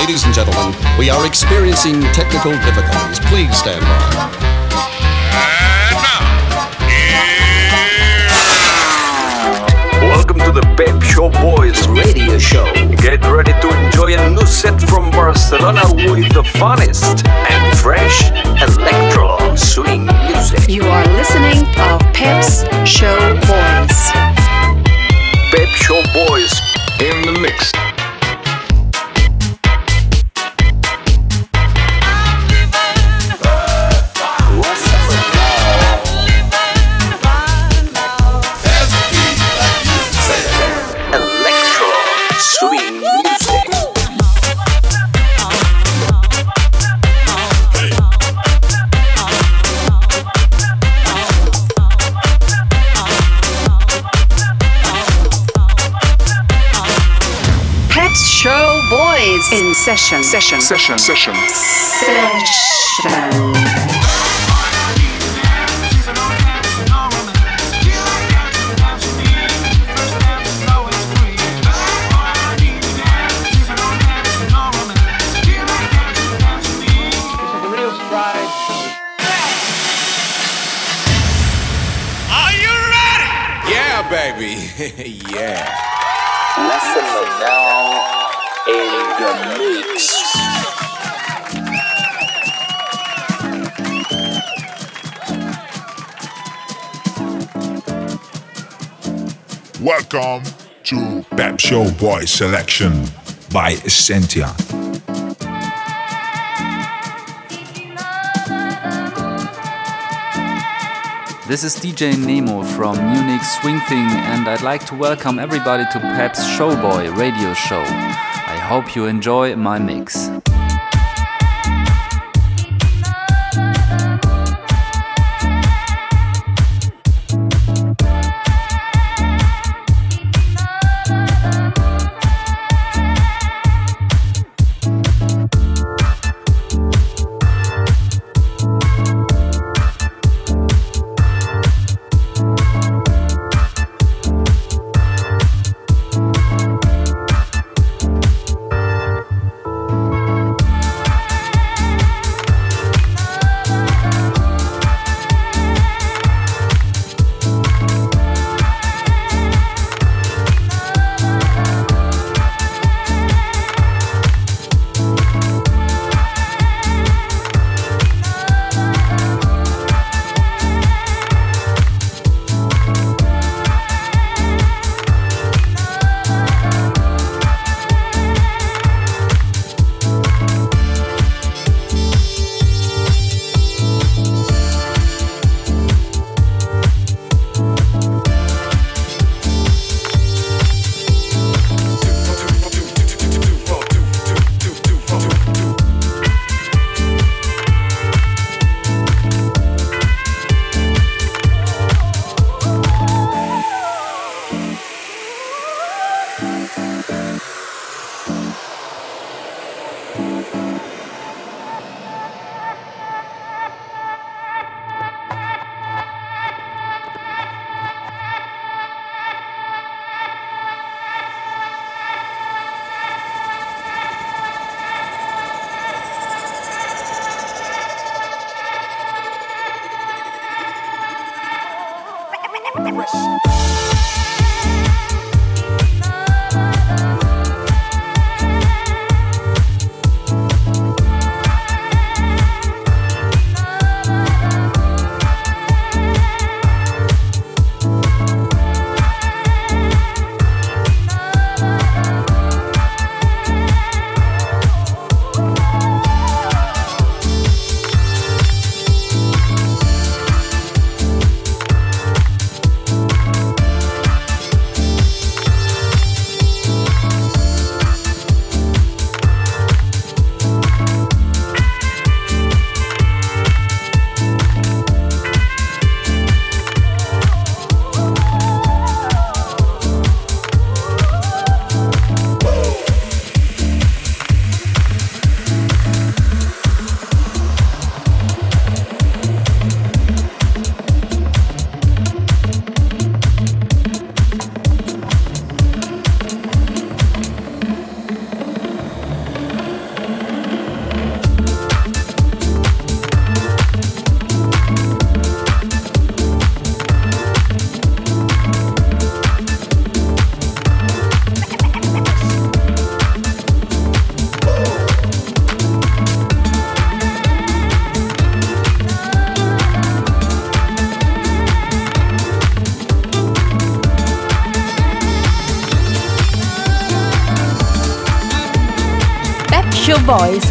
[0.00, 3.20] Ladies and gentlemen, we are experiencing technical difficulties.
[3.28, 4.30] Please stand by.
[10.00, 12.64] Welcome to the Pep Show Boys radio show.
[12.96, 18.30] Get ready to enjoy a new set from Barcelona with the funnest and fresh
[18.62, 20.66] electro swing music.
[20.66, 24.00] You are listening to Pep's Show Boys.
[25.52, 26.58] Pep Show Boys
[27.00, 27.89] in the mix.
[59.80, 60.22] Session.
[60.22, 60.60] Session.
[60.60, 60.98] Session.
[60.98, 61.34] Session.
[61.34, 63.10] Session.
[74.52, 74.96] All women.
[82.30, 83.30] Are you ready?
[83.72, 84.52] Yeah, baby.
[85.32, 85.79] yeah.
[99.80, 100.42] Welcome
[100.84, 103.04] to Pep Show Boy Selection
[103.52, 104.54] by Essentia.
[111.46, 115.98] This is DJ Nemo from Munich Swing Thing, and I'd like to welcome everybody to
[115.98, 118.29] Pep's Showboy radio show.
[118.70, 120.30] Hope you enjoy my mix.
[330.10, 330.49] Show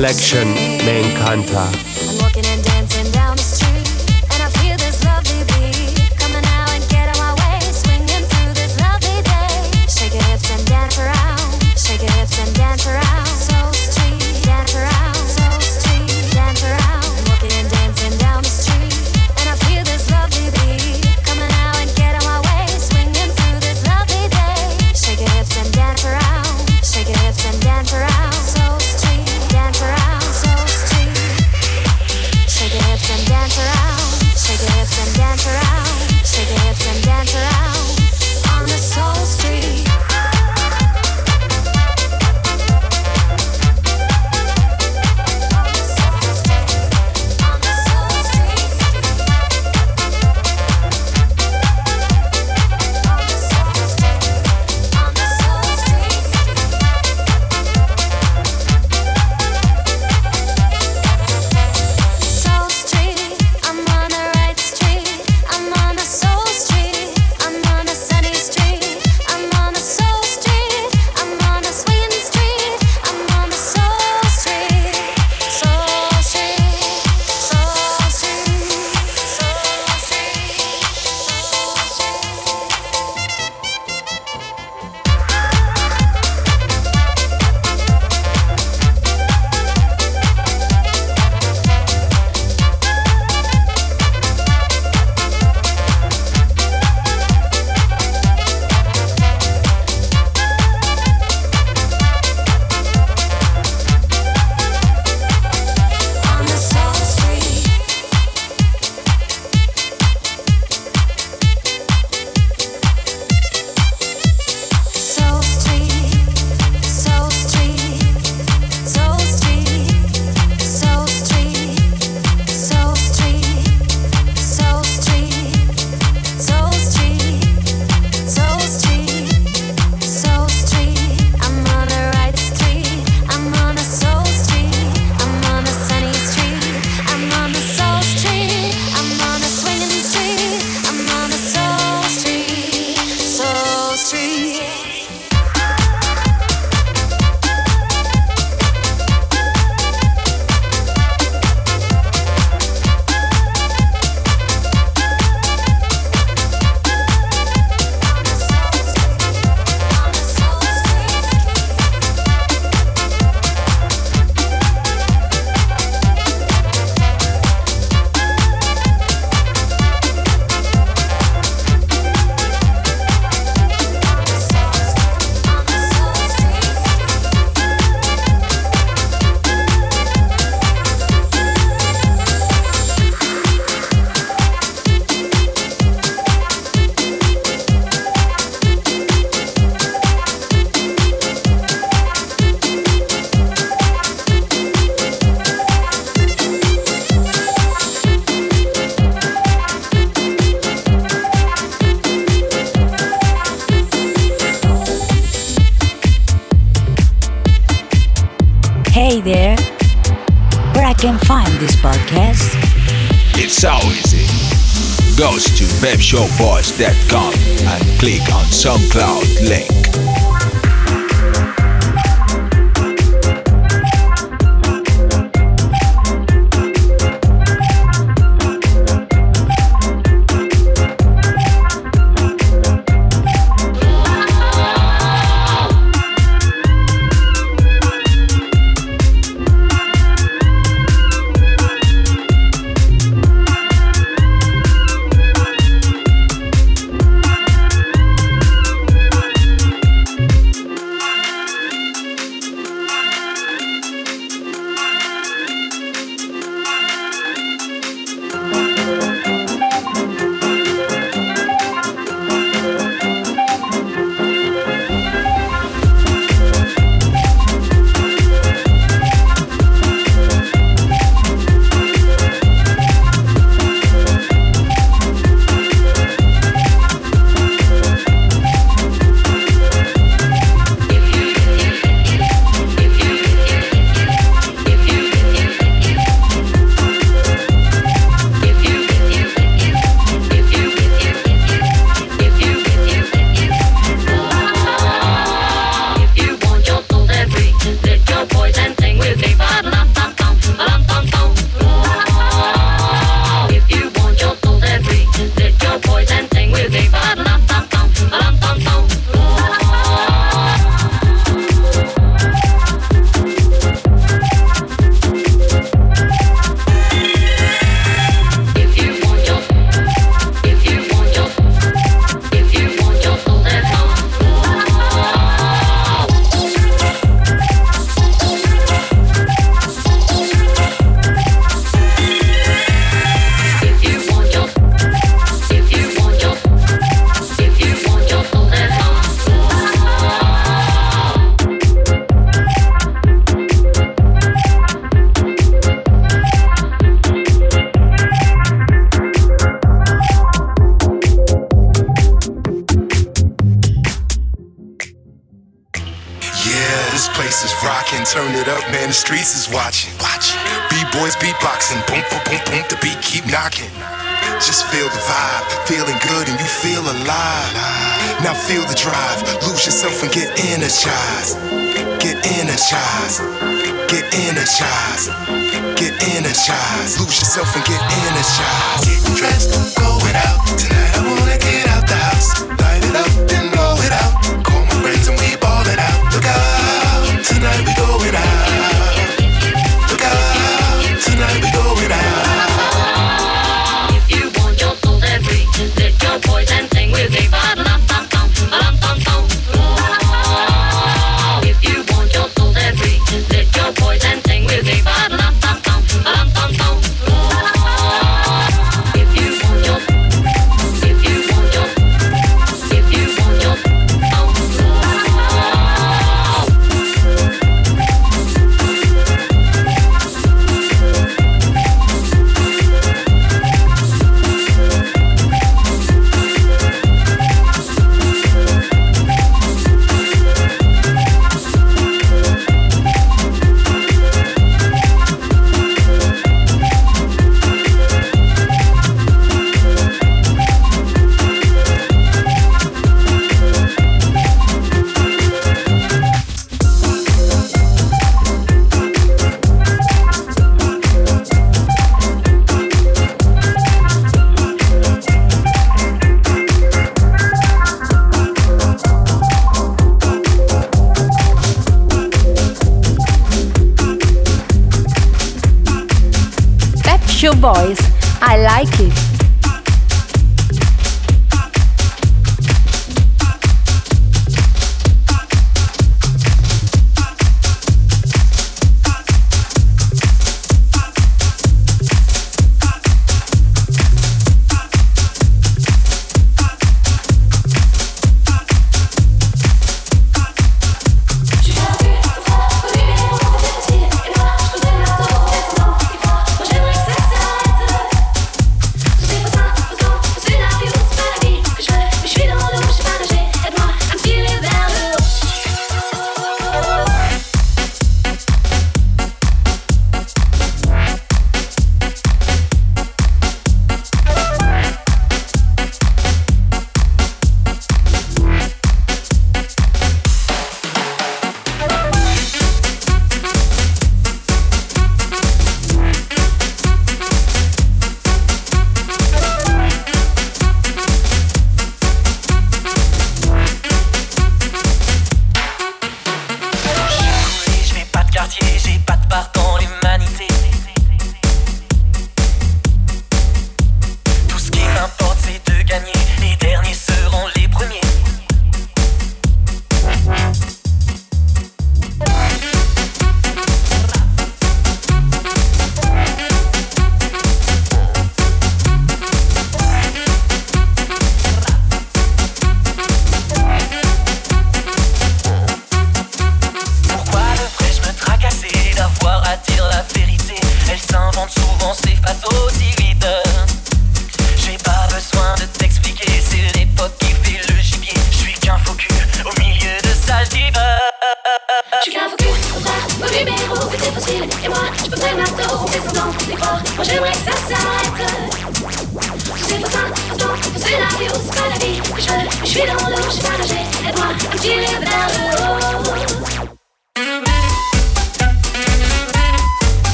[0.00, 0.48] selection
[0.86, 1.02] me
[216.10, 217.32] pepshowboys.com
[217.68, 219.69] and click on SoundCloud link.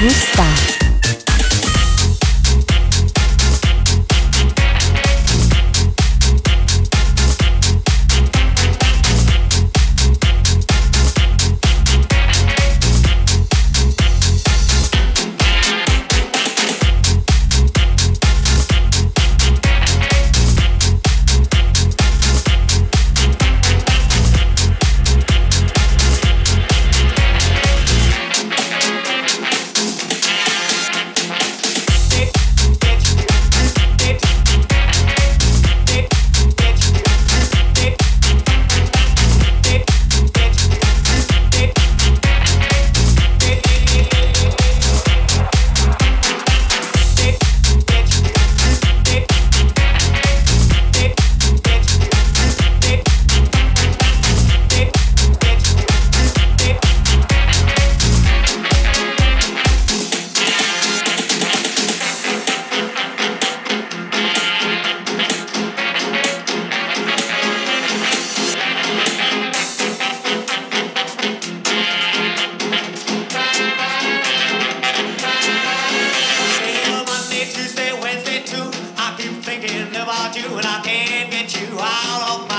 [0.00, 0.08] Me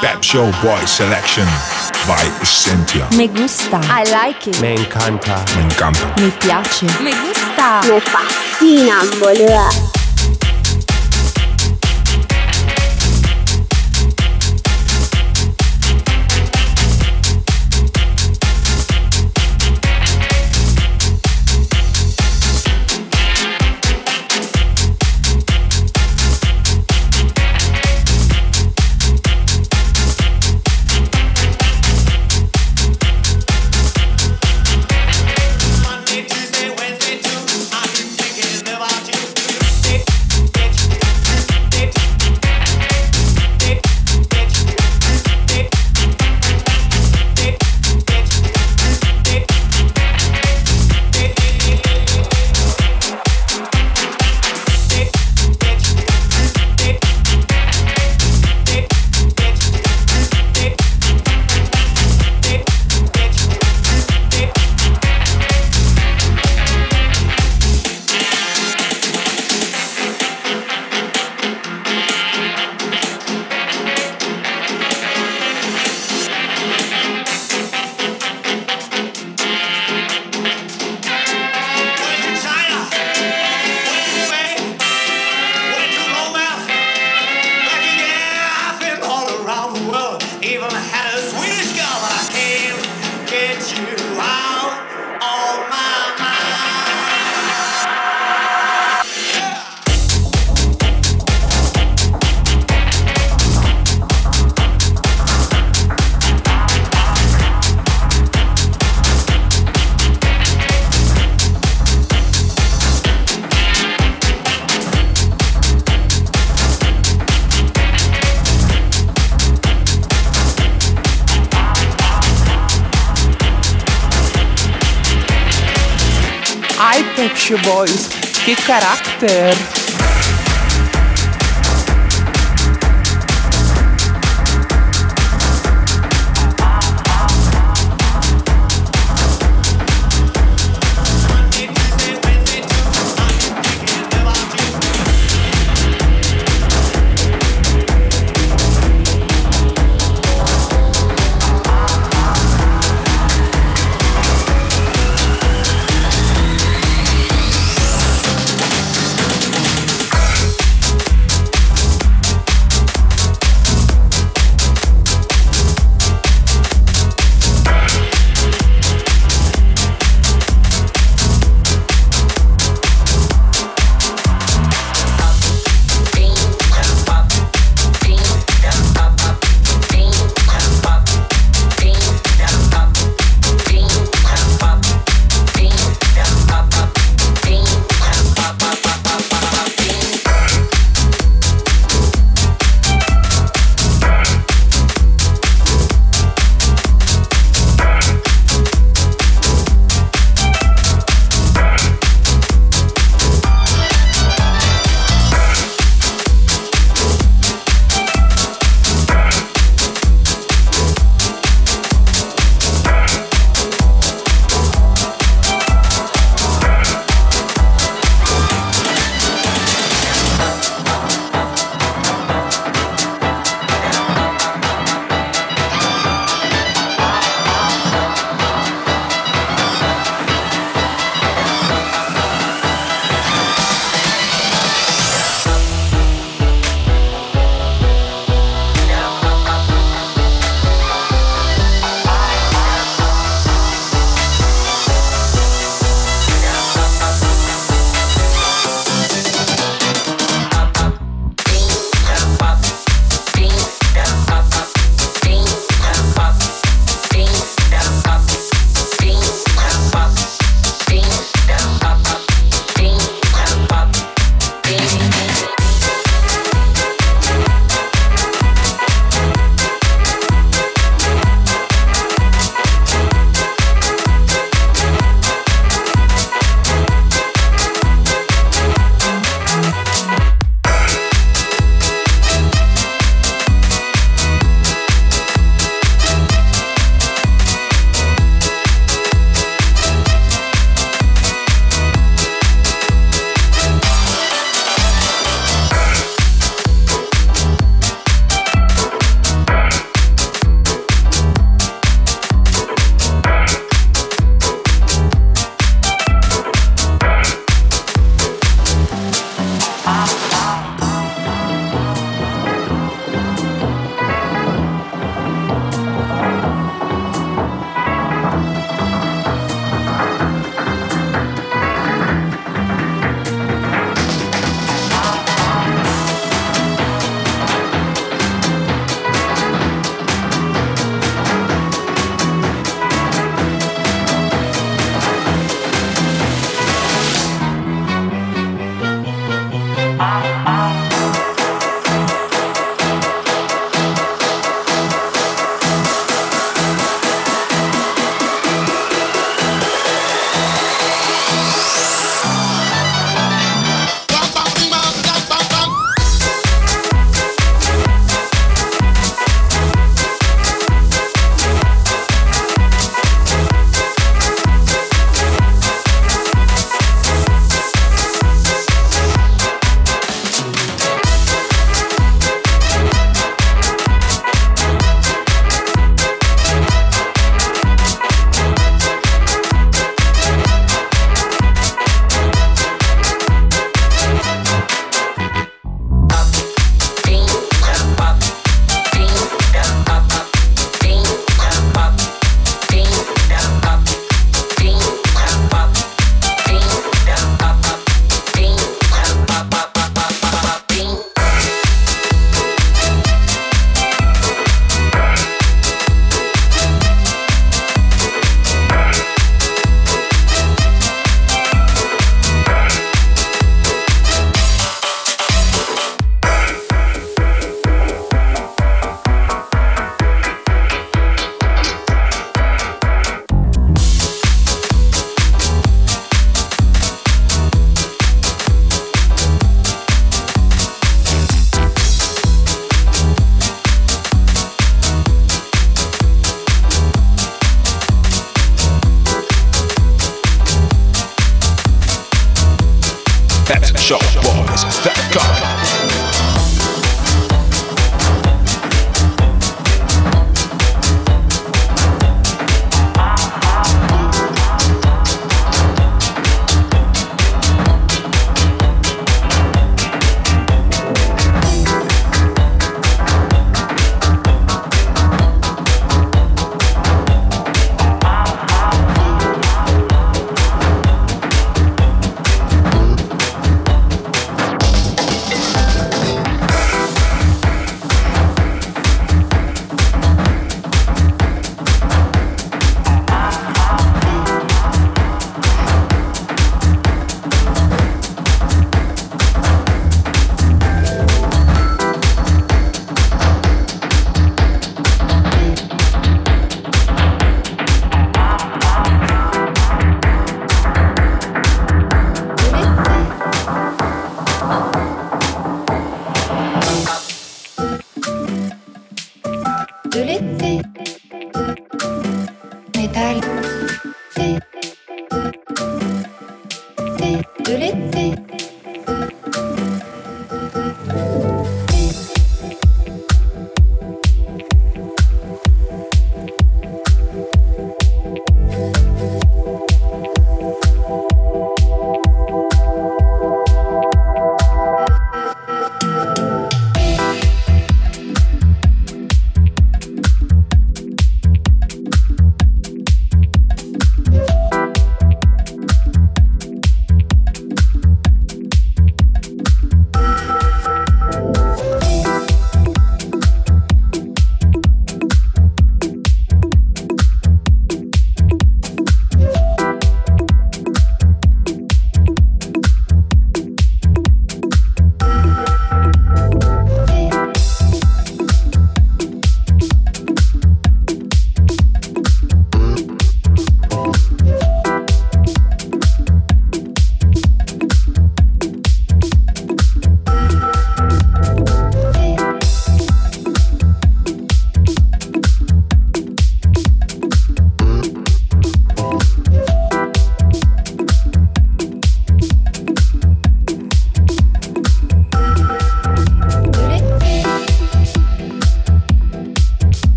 [0.00, 1.44] Pep Show Boy Selection
[2.08, 3.08] by Cynthia.
[3.16, 3.80] Me gusta.
[3.84, 4.60] I like it.
[4.62, 5.44] Me encanta.
[5.56, 6.06] Me encanta.
[6.20, 6.86] Me piace.
[7.02, 7.82] Me gusta.
[7.88, 10.01] Me fascina, boludo.
[127.22, 128.08] Pet Boys.
[128.44, 129.81] Que carácter!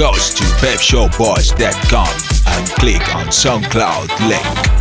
[0.00, 2.08] Goes to pepshowboys.com
[2.46, 4.79] and click on SoundCloud link.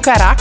[0.00, 0.39] Caraca!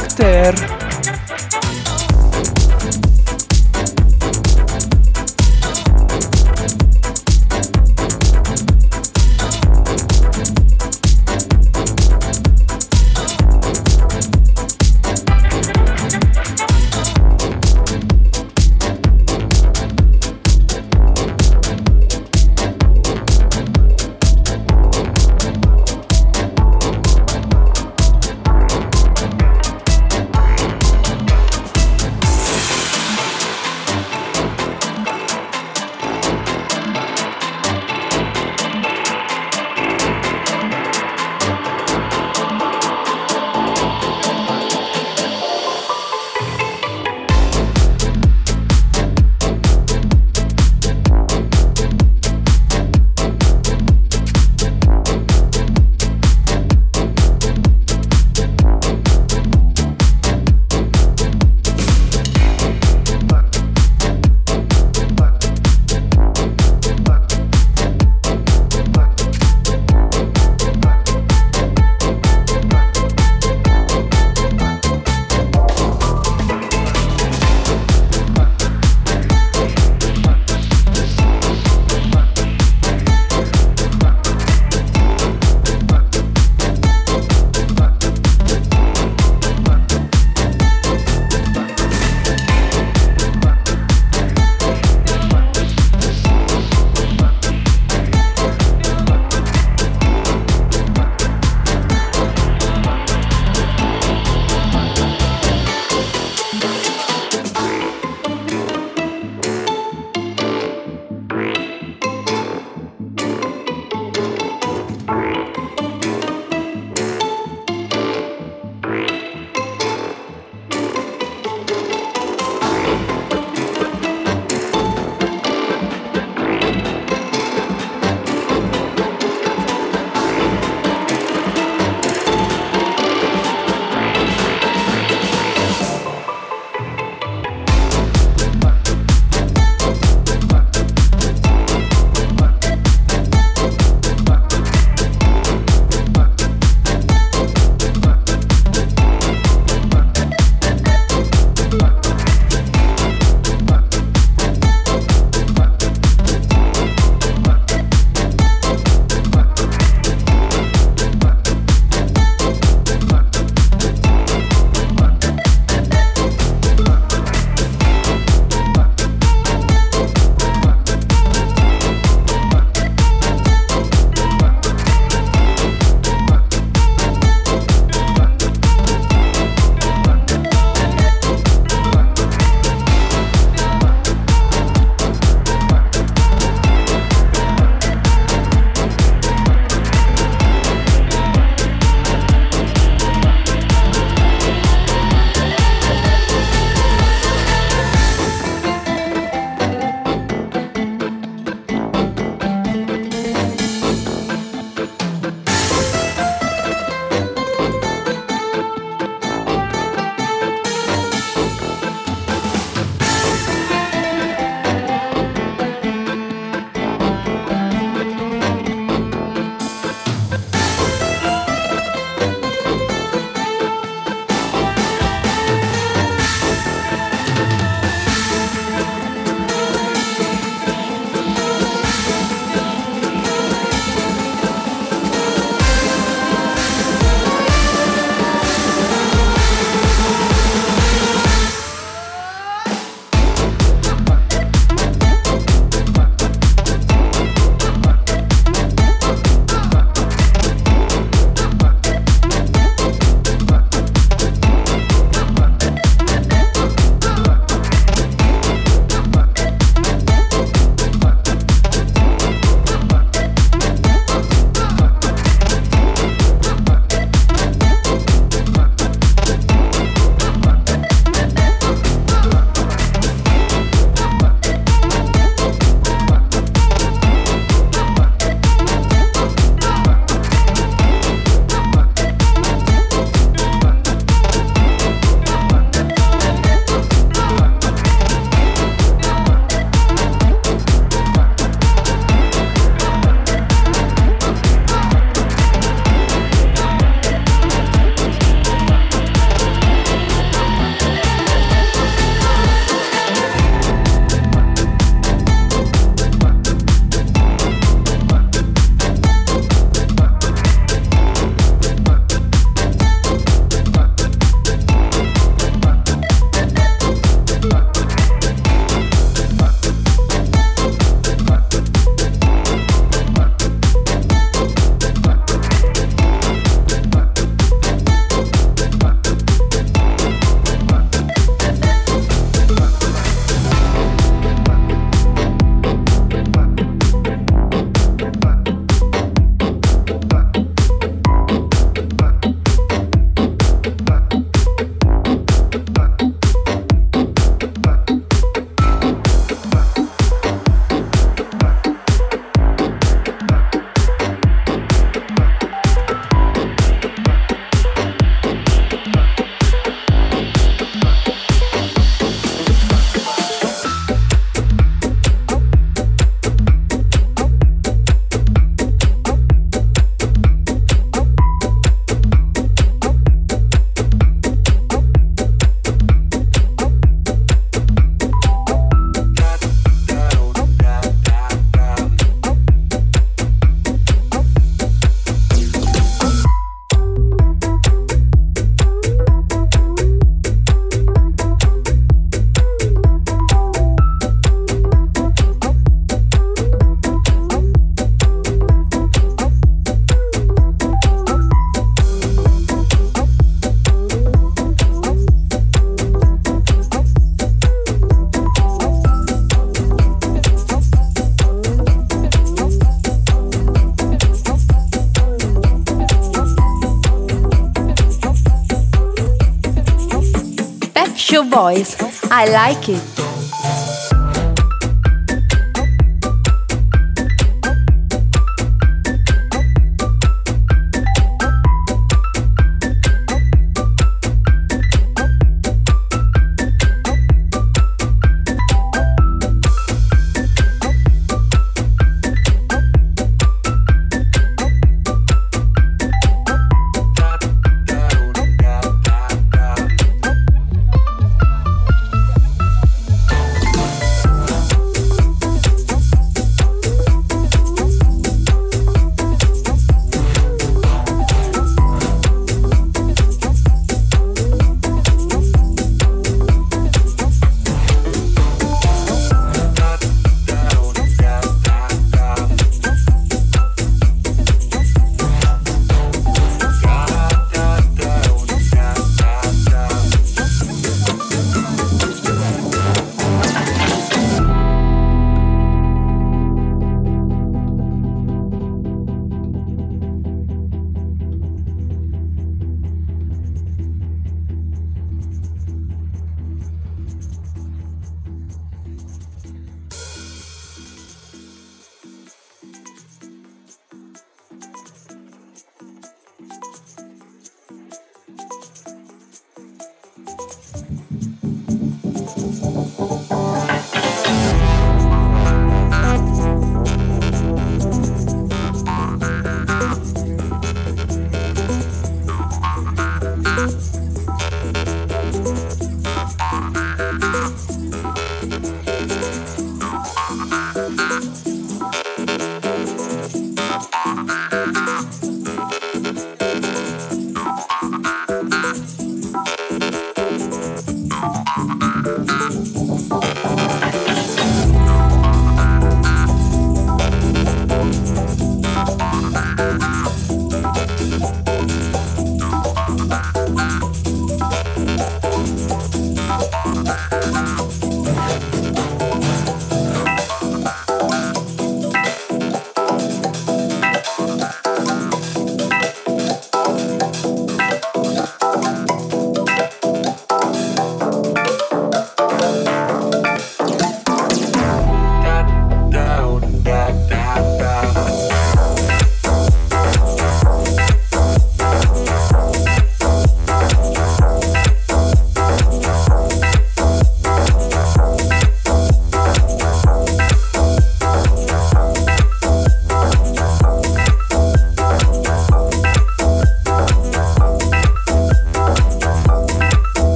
[422.54, 422.99] Like it.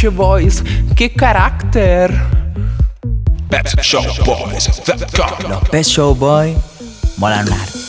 [0.00, 0.62] Pet Boys,
[0.94, 2.10] che carácter!
[3.48, 4.66] Pet Show Boys,
[5.46, 6.56] Los Pet Show Boys
[7.16, 7.79] molan harta.